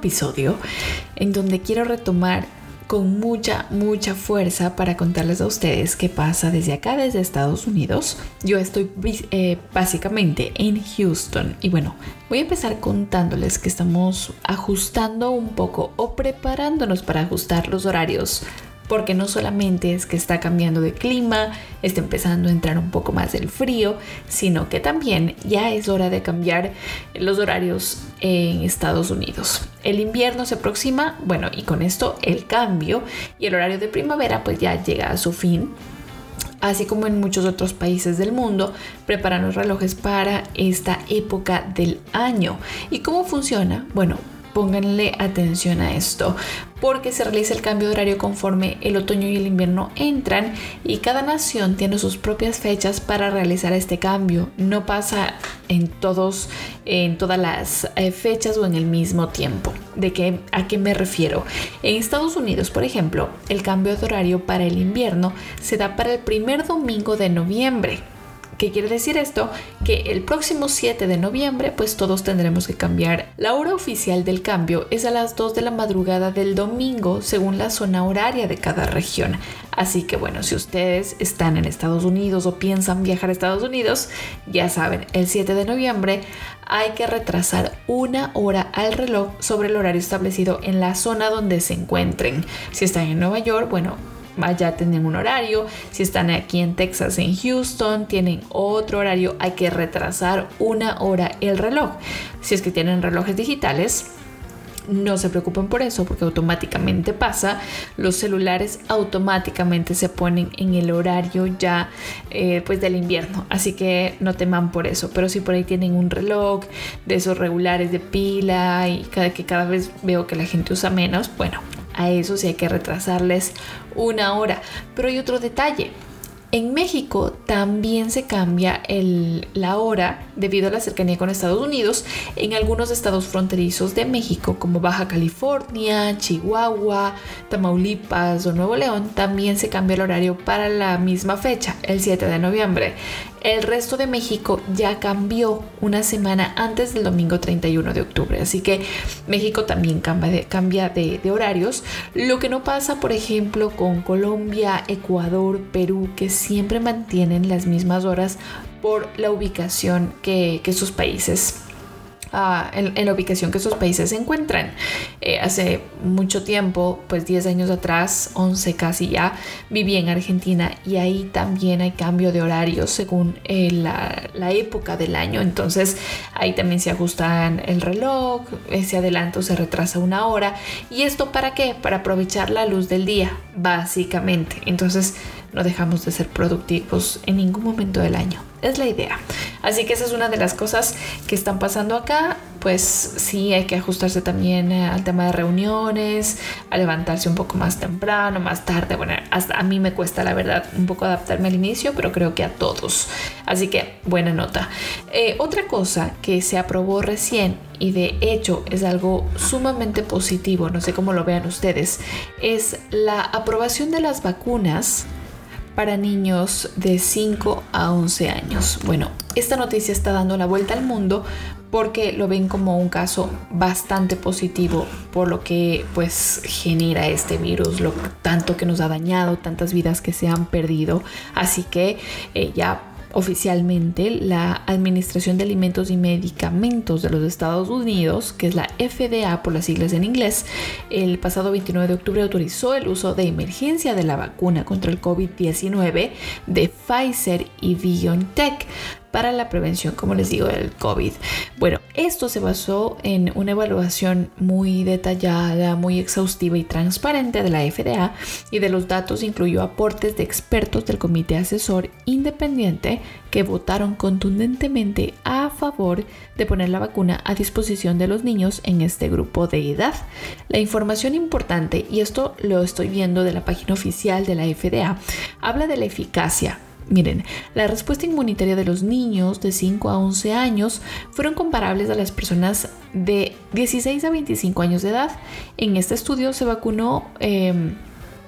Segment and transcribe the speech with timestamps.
[0.00, 0.56] episodio
[1.16, 2.46] en donde quiero retomar
[2.86, 8.16] con mucha, mucha fuerza para contarles a ustedes qué pasa desde acá, desde Estados Unidos.
[8.42, 8.90] Yo estoy
[9.30, 11.94] eh, básicamente en Houston y bueno,
[12.28, 18.42] voy a empezar contándoles que estamos ajustando un poco o preparándonos para ajustar los horarios
[18.90, 23.12] porque no solamente es que está cambiando de clima, está empezando a entrar un poco
[23.12, 23.96] más del frío,
[24.28, 26.72] sino que también ya es hora de cambiar
[27.14, 29.62] los horarios en Estados Unidos.
[29.84, 33.04] El invierno se aproxima, bueno, y con esto el cambio
[33.38, 35.70] y el horario de primavera pues ya llega a su fin
[36.60, 38.74] así como en muchos otros países del mundo,
[39.06, 42.58] preparan los relojes para esta época del año.
[42.90, 43.86] ¿Y cómo funciona?
[43.94, 44.18] Bueno,
[44.52, 46.36] Pónganle atención a esto
[46.80, 50.98] porque se realiza el cambio de horario conforme el otoño y el invierno entran y
[50.98, 54.48] cada nación tiene sus propias fechas para realizar este cambio.
[54.56, 55.34] No pasa
[55.68, 56.48] en todos
[56.86, 59.72] en todas las eh, fechas o en el mismo tiempo.
[59.94, 61.44] ¿De qué a qué me refiero?
[61.82, 66.14] En Estados Unidos, por ejemplo, el cambio de horario para el invierno se da para
[66.14, 68.00] el primer domingo de noviembre.
[68.60, 69.48] ¿Qué quiere decir esto?
[69.86, 73.32] Que el próximo 7 de noviembre pues todos tendremos que cambiar.
[73.38, 77.56] La hora oficial del cambio es a las 2 de la madrugada del domingo según
[77.56, 79.38] la zona horaria de cada región.
[79.70, 84.10] Así que bueno, si ustedes están en Estados Unidos o piensan viajar a Estados Unidos,
[84.46, 86.20] ya saben, el 7 de noviembre
[86.66, 91.62] hay que retrasar una hora al reloj sobre el horario establecido en la zona donde
[91.62, 92.44] se encuentren.
[92.72, 93.96] Si están en Nueva York, bueno,
[94.40, 99.52] allá tienen un horario, si están aquí en Texas, en Houston, tienen otro horario, hay
[99.52, 101.92] que retrasar una hora el reloj.
[102.40, 104.10] Si es que tienen relojes digitales,
[104.88, 107.60] no se preocupen por eso porque automáticamente pasa.
[107.96, 111.90] Los celulares automáticamente se ponen en el horario ya
[112.30, 113.46] eh, pues del invierno.
[113.48, 115.10] Así que no teman por eso.
[115.14, 116.64] Pero si por ahí tienen un reloj
[117.06, 121.30] de esos regulares de pila y que cada vez veo que la gente usa menos,
[121.36, 121.60] bueno,
[122.00, 123.52] a eso sí hay que retrasarles
[123.94, 124.62] una hora.
[124.94, 125.90] Pero hay otro detalle.
[126.52, 128.82] En México también se cambia
[129.54, 134.56] la hora debido a la cercanía con Estados Unidos en algunos estados fronterizos de México
[134.58, 137.14] como Baja California, Chihuahua,
[137.50, 139.10] Tamaulipas o Nuevo León.
[139.14, 142.94] También se cambia el horario para la misma fecha, el 7 de noviembre.
[143.40, 148.60] El resto de México ya cambió una semana antes del domingo 31 de octubre, así
[148.60, 148.82] que
[149.28, 151.82] México también cambia, de, horarios.
[152.14, 158.04] Lo que no pasa, por ejemplo, con Colombia, Ecuador, Perú, que siempre mantienen las mismas
[158.04, 158.36] horas
[158.82, 161.62] por la ubicación que, que sus países
[162.32, 164.72] en, la ubicación que esos países se encuentran.
[165.20, 169.34] Eh, hace mucho tiempo, pues 10 años atrás, 11 casi ya,
[169.68, 174.96] viví en Argentina y ahí también hay cambio de horario según eh, la, la, época
[174.96, 175.40] del año.
[175.40, 175.96] Entonces
[176.34, 180.54] ahí también se ajustan el reloj, ese adelanto se retrasa una hora.
[180.90, 181.74] ¿Y esto para qué?
[181.80, 184.56] Para aprovechar la luz del día, básicamente.
[184.66, 185.14] Entonces
[185.52, 188.42] no dejamos de ser productivos en ningún momento del año.
[188.62, 189.18] Es la idea.
[189.62, 190.94] Así que esa es una de las cosas
[191.26, 192.36] que están pasando acá.
[192.60, 196.38] Pues sí, hay que ajustarse también eh, al tema de reuniones,
[196.68, 198.96] a levantarse un poco más temprano, más tarde.
[198.96, 202.34] Bueno, hasta a mí me cuesta la verdad un poco adaptarme al inicio, pero creo
[202.34, 203.08] que a todos.
[203.46, 204.68] Así que buena nota.
[205.10, 210.82] Eh, otra cosa que se aprobó recién y de hecho es algo sumamente positivo, no
[210.82, 212.00] sé cómo lo vean ustedes,
[212.42, 215.06] es la aprobación de las vacunas
[215.74, 218.78] para niños de 5 a 11 años.
[218.84, 221.24] Bueno, esta noticia está dando la vuelta al mundo
[221.70, 227.80] porque lo ven como un caso bastante positivo por lo que pues genera este virus,
[227.80, 227.92] lo
[228.22, 231.02] tanto que nos ha dañado, tantas vidas que se han perdido.
[231.34, 231.98] Así que
[232.34, 238.54] eh, ya oficialmente la Administración de Alimentos y Medicamentos de los Estados Unidos, que es
[238.54, 240.46] la FDA por las siglas en inglés,
[240.90, 245.00] el pasado 29 de octubre autorizó el uso de emergencia de la vacuna contra el
[245.00, 246.10] COVID-19
[246.46, 248.66] de Pfizer y BioNTech
[249.10, 251.12] para la prevención, como les digo, del COVID.
[251.58, 257.70] Bueno, esto se basó en una evaluación muy detallada, muy exhaustiva y transparente de la
[257.70, 258.14] FDA
[258.50, 265.14] y de los datos incluyó aportes de expertos del comité asesor independiente que votaron contundentemente
[265.24, 266.04] a favor
[266.36, 269.94] de poner la vacuna a disposición de los niños en este grupo de edad.
[270.48, 274.98] La información importante, y esto lo estoy viendo de la página oficial de la FDA,
[275.40, 276.58] habla de la eficacia
[276.90, 280.82] Miren, la respuesta inmunitaria de los niños de 5 a 11 años
[281.12, 285.12] fueron comparables a las personas de 16 a 25 años de edad.
[285.56, 287.06] En este estudio se vacunó...
[287.20, 287.76] Em,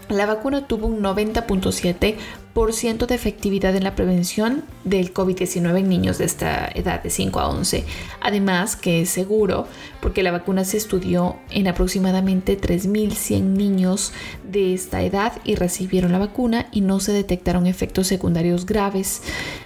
[0.09, 2.17] la vacuna tuvo un 90.7%
[2.55, 7.41] 100% de efectividad en la prevención del COVID-19 en niños de esta edad de 5
[7.41, 7.85] a 11.
[8.21, 9.67] Además que es seguro
[10.01, 14.13] porque la vacuna se estudió en aproximadamente 3.100 niños
[14.45, 19.23] de esta edad y recibieron la vacuna y no se detectaron efectos secundarios graves.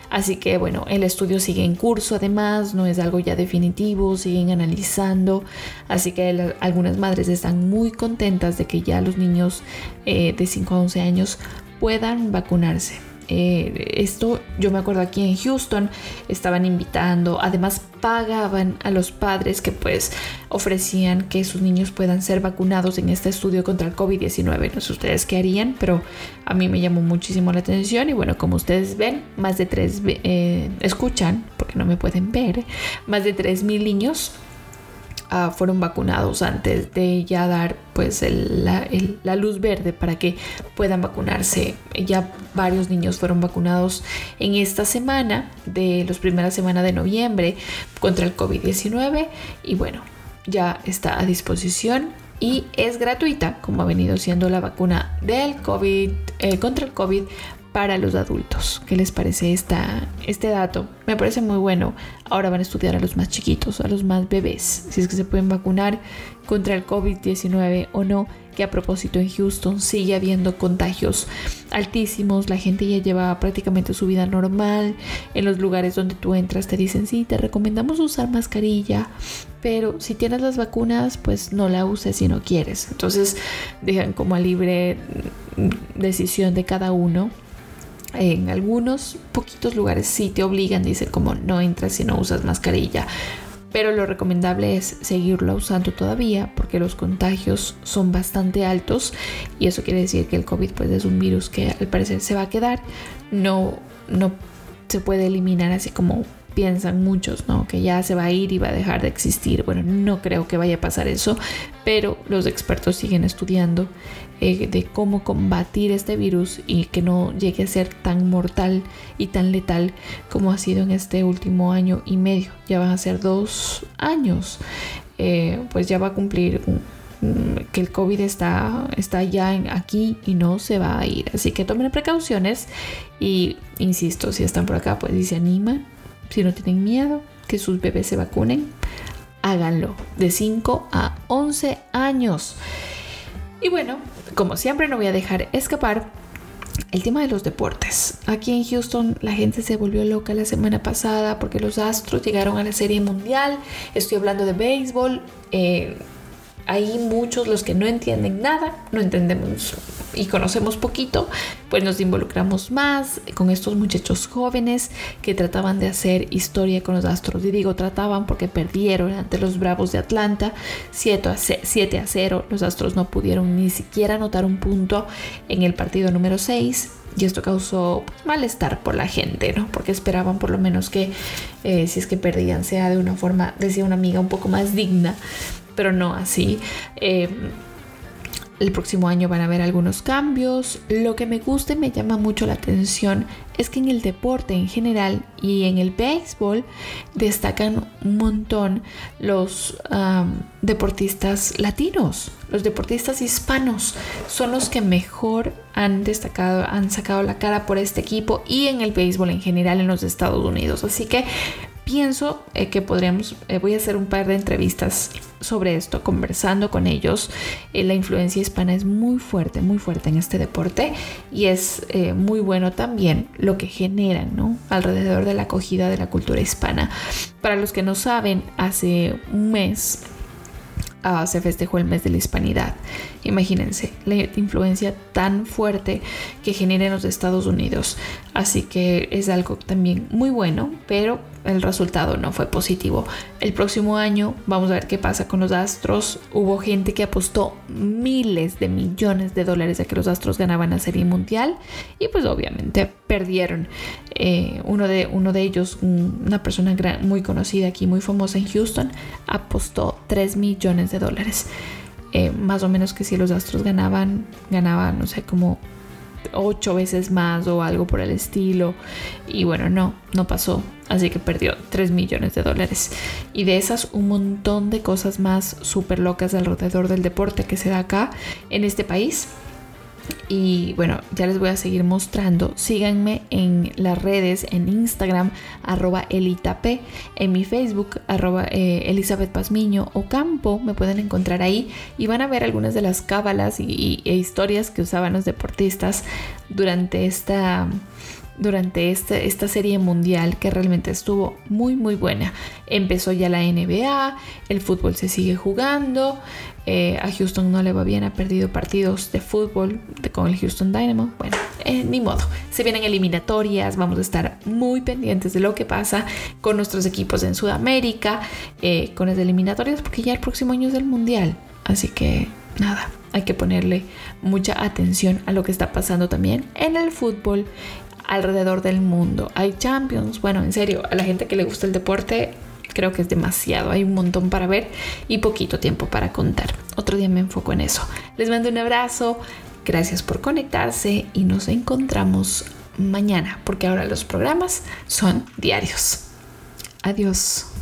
[0.09, 4.51] Así que bueno, el estudio sigue en curso, además no es algo ya definitivo, siguen
[4.51, 5.43] analizando,
[5.89, 9.63] así que algunas madres están muy contentas de que ya los niños
[10.05, 11.39] eh, de 5 a 11 años
[11.81, 13.01] puedan vacunarse.
[13.29, 15.91] Eh, esto yo me acuerdo aquí en Houston
[16.29, 20.13] estaban invitando, además pagaban a los padres que pues
[20.49, 24.75] ofrecían que sus niños puedan ser vacunados en este estudio contra el COVID-19.
[24.75, 26.03] No sé ustedes qué harían, pero
[26.45, 30.03] a mí me llamó muchísimo la atención y bueno, como ustedes ven, más de tres,
[30.07, 32.65] eh, escuchan, porque no me pueden ver,
[33.09, 34.33] más de tres mil niños
[35.29, 38.87] Ah, fueron vacunados antes de ya dar pues la,
[39.35, 40.37] luz verde para que
[40.77, 41.75] puedan vacunarse.
[41.95, 44.05] Ya varios niños fueron vacunados
[44.39, 47.57] en esta semana, de los primeras semanas de noviembre,
[47.99, 49.27] contra el COVID-19
[49.65, 50.03] y bueno,
[50.47, 56.13] ya está a disposición y es gratuita, como ha venido siendo la vacuna del COVID,
[56.39, 57.23] eh, contra el COVID
[57.77, 58.81] para los adultos.
[58.87, 60.89] ¿Qué les parece esta, este dato?
[61.07, 61.93] Me parece muy bueno.
[62.25, 65.15] Ahora van a estudiar a los más chiquitos, a los más bebés, si es que
[65.15, 66.01] se pueden vacunar
[66.47, 71.27] contra el COVID-19 o no, que a propósito en Houston sigue habiendo contagios
[71.71, 74.97] altísimos, la gente ya lleva prácticamente su vida normal,
[75.35, 79.09] en los lugares donde tú entras te dicen sí, te recomendamos usar mascarilla,
[79.61, 83.37] pero si tienes las vacunas pues no la uses si no quieres, entonces
[83.83, 84.97] dejan como a libre
[85.95, 87.31] decisión de cada uno
[88.19, 93.07] en algunos poquitos lugares sí te obligan, dice como no entras si no usas mascarilla.
[93.73, 99.13] Pero lo recomendable es seguirlo usando todavía porque los contagios son bastante altos
[99.59, 102.35] y eso quiere decir que el COVID pues es un virus que al parecer se
[102.35, 102.83] va a quedar.
[103.31, 103.79] No,
[104.09, 104.33] no
[104.89, 106.25] se puede eliminar así como
[106.57, 107.69] piensan muchos, ¿no?
[107.69, 109.63] Que ya se va a ir y va a dejar de existir.
[109.63, 111.37] Bueno, no creo que vaya a pasar eso,
[111.85, 113.87] pero los expertos siguen estudiando
[114.41, 118.83] eh, de cómo combatir este virus y que no llegue a ser tan mortal
[119.19, 119.93] y tan letal
[120.31, 122.53] como ha sido en este último año y medio.
[122.67, 124.59] Ya van a ser dos años,
[125.19, 126.63] eh, pues ya va a cumplir
[127.73, 131.31] que el COVID está, está ya aquí y no se va a ir.
[131.35, 132.67] Así que tomen precauciones
[133.21, 135.96] y insisto, si están por acá, pues y se animan
[136.31, 138.73] si no tienen miedo que sus bebés se vacunen,
[139.43, 142.57] háganlo de 5 a 11 años.
[143.61, 143.99] Y bueno,
[144.35, 146.07] como siempre no voy a dejar escapar
[146.93, 148.19] el tema de los deportes.
[148.27, 152.59] Aquí en Houston la gente se volvió loca la semana pasada porque los Astros llegaron
[152.59, 153.59] a la Serie Mundial.
[153.95, 155.23] Estoy hablando de béisbol.
[155.53, 155.97] Eh,
[156.67, 159.75] hay muchos los que no entienden nada, no entendemos
[160.17, 161.29] y conocemos poquito,
[161.69, 164.91] pues nos involucramos más con estos muchachos jóvenes
[165.23, 167.45] que trataban de hacer historia con los Astros.
[167.45, 170.55] Y digo trataban porque perdieron ante los Bravos de Atlanta
[170.91, 172.47] 7 a 0.
[172.51, 175.07] Los Astros no pudieron ni siquiera anotar un punto
[175.49, 179.69] en el partido número 6 y esto causó malestar por la gente, ¿no?
[179.73, 181.13] Porque esperaban por lo menos que
[181.65, 184.75] eh, si es que perdían sea de una forma, decía una amiga, un poco más
[184.75, 185.15] digna
[185.77, 186.59] pero no así.
[186.97, 187.29] Eh,
[188.59, 190.81] el próximo año van a haber algunos cambios.
[190.89, 193.27] Lo que me gusta y me llama mucho la atención
[193.59, 196.65] es que en el deporte en general y en el béisbol
[197.15, 198.83] destacan un montón
[199.19, 199.79] los
[200.63, 203.95] deportistas latinos, los deportistas hispanos.
[204.29, 208.81] Son los que mejor han destacado, han sacado la cara por este equipo y en
[208.81, 210.85] el béisbol en general en los Estados Unidos.
[210.85, 211.25] Así que
[211.87, 216.69] pienso eh, que podríamos, eh, voy a hacer un par de entrevistas sobre esto, conversando
[216.69, 217.31] con ellos.
[217.73, 220.95] Eh, la influencia hispana es muy fuerte, muy fuerte en este deporte
[221.31, 224.57] y es muy bueno también lo que generan ¿no?
[224.69, 226.91] alrededor de la acogida de la cultura hispana.
[227.41, 230.03] Para los que no saben, hace un mes
[231.09, 232.75] Ah, se festejó el mes de la hispanidad.
[233.23, 236.03] Imagínense la influencia tan fuerte
[236.43, 237.97] que genera en los Estados Unidos.
[238.35, 243.05] Así que es algo también muy bueno, pero el resultado no fue positivo.
[243.41, 246.19] El próximo año vamos a ver qué pasa con los Astros.
[246.33, 250.79] Hubo gente que apostó miles de millones de dólares a que los Astros ganaban la
[250.79, 251.57] Serie Mundial
[251.99, 253.69] y pues obviamente perdieron.
[254.15, 258.91] Eh, uno, de, uno de ellos, una persona muy conocida aquí, muy famosa en Houston,
[259.27, 261.47] apostó 3 millones de dólares.
[262.13, 265.59] Eh, más o menos que si los Astros ganaban, ganaban, no sé, como
[266.33, 268.75] ocho veces más o algo por el estilo.
[269.27, 270.63] Y bueno, no, no pasó.
[270.89, 272.93] Así que perdió 3 millones de dólares.
[273.33, 277.71] Y de esas un montón de cosas más súper locas alrededor del deporte que se
[277.71, 278.11] da acá
[278.51, 279.29] en este país.
[280.29, 282.53] Y bueno, ya les voy a seguir mostrando.
[282.57, 285.31] Síganme en las redes, en Instagram,
[285.63, 286.67] arroba elitap,
[287.17, 292.23] en mi Facebook, arroba eh, Elizabeth Pazmiño o Campo, me pueden encontrar ahí y van
[292.23, 296.05] a ver algunas de las cábalas y, e historias que usaban los deportistas
[296.49, 297.69] durante esta
[298.39, 302.33] durante este, esta serie mundial que realmente estuvo muy muy buena.
[302.67, 304.17] Empezó ya la NBA,
[304.49, 306.19] el fútbol se sigue jugando,
[306.67, 309.81] eh, a Houston no le va bien, ha perdido partidos de fútbol
[310.13, 311.13] con el Houston Dynamo.
[311.19, 315.65] Bueno, eh, ni modo, se vienen eliminatorias, vamos a estar muy pendientes de lo que
[315.65, 316.07] pasa
[316.41, 318.21] con nuestros equipos en Sudamérica,
[318.63, 321.37] eh, con las eliminatorias, porque ya el próximo año es el mundial.
[321.65, 322.29] Así que
[322.59, 323.85] nada, hay que ponerle
[324.21, 327.47] mucha atención a lo que está pasando también en el fútbol
[328.07, 329.31] alrededor del mundo.
[329.35, 332.35] Hay champions, bueno, en serio, a la gente que le gusta el deporte,
[332.73, 333.71] creo que es demasiado.
[333.71, 334.69] Hay un montón para ver
[335.09, 336.55] y poquito tiempo para contar.
[336.77, 337.87] Otro día me enfoco en eso.
[338.17, 339.19] Les mando un abrazo,
[339.65, 342.45] gracias por conectarse y nos encontramos
[342.79, 346.01] mañana, porque ahora los programas son diarios.
[346.83, 347.56] Adiós.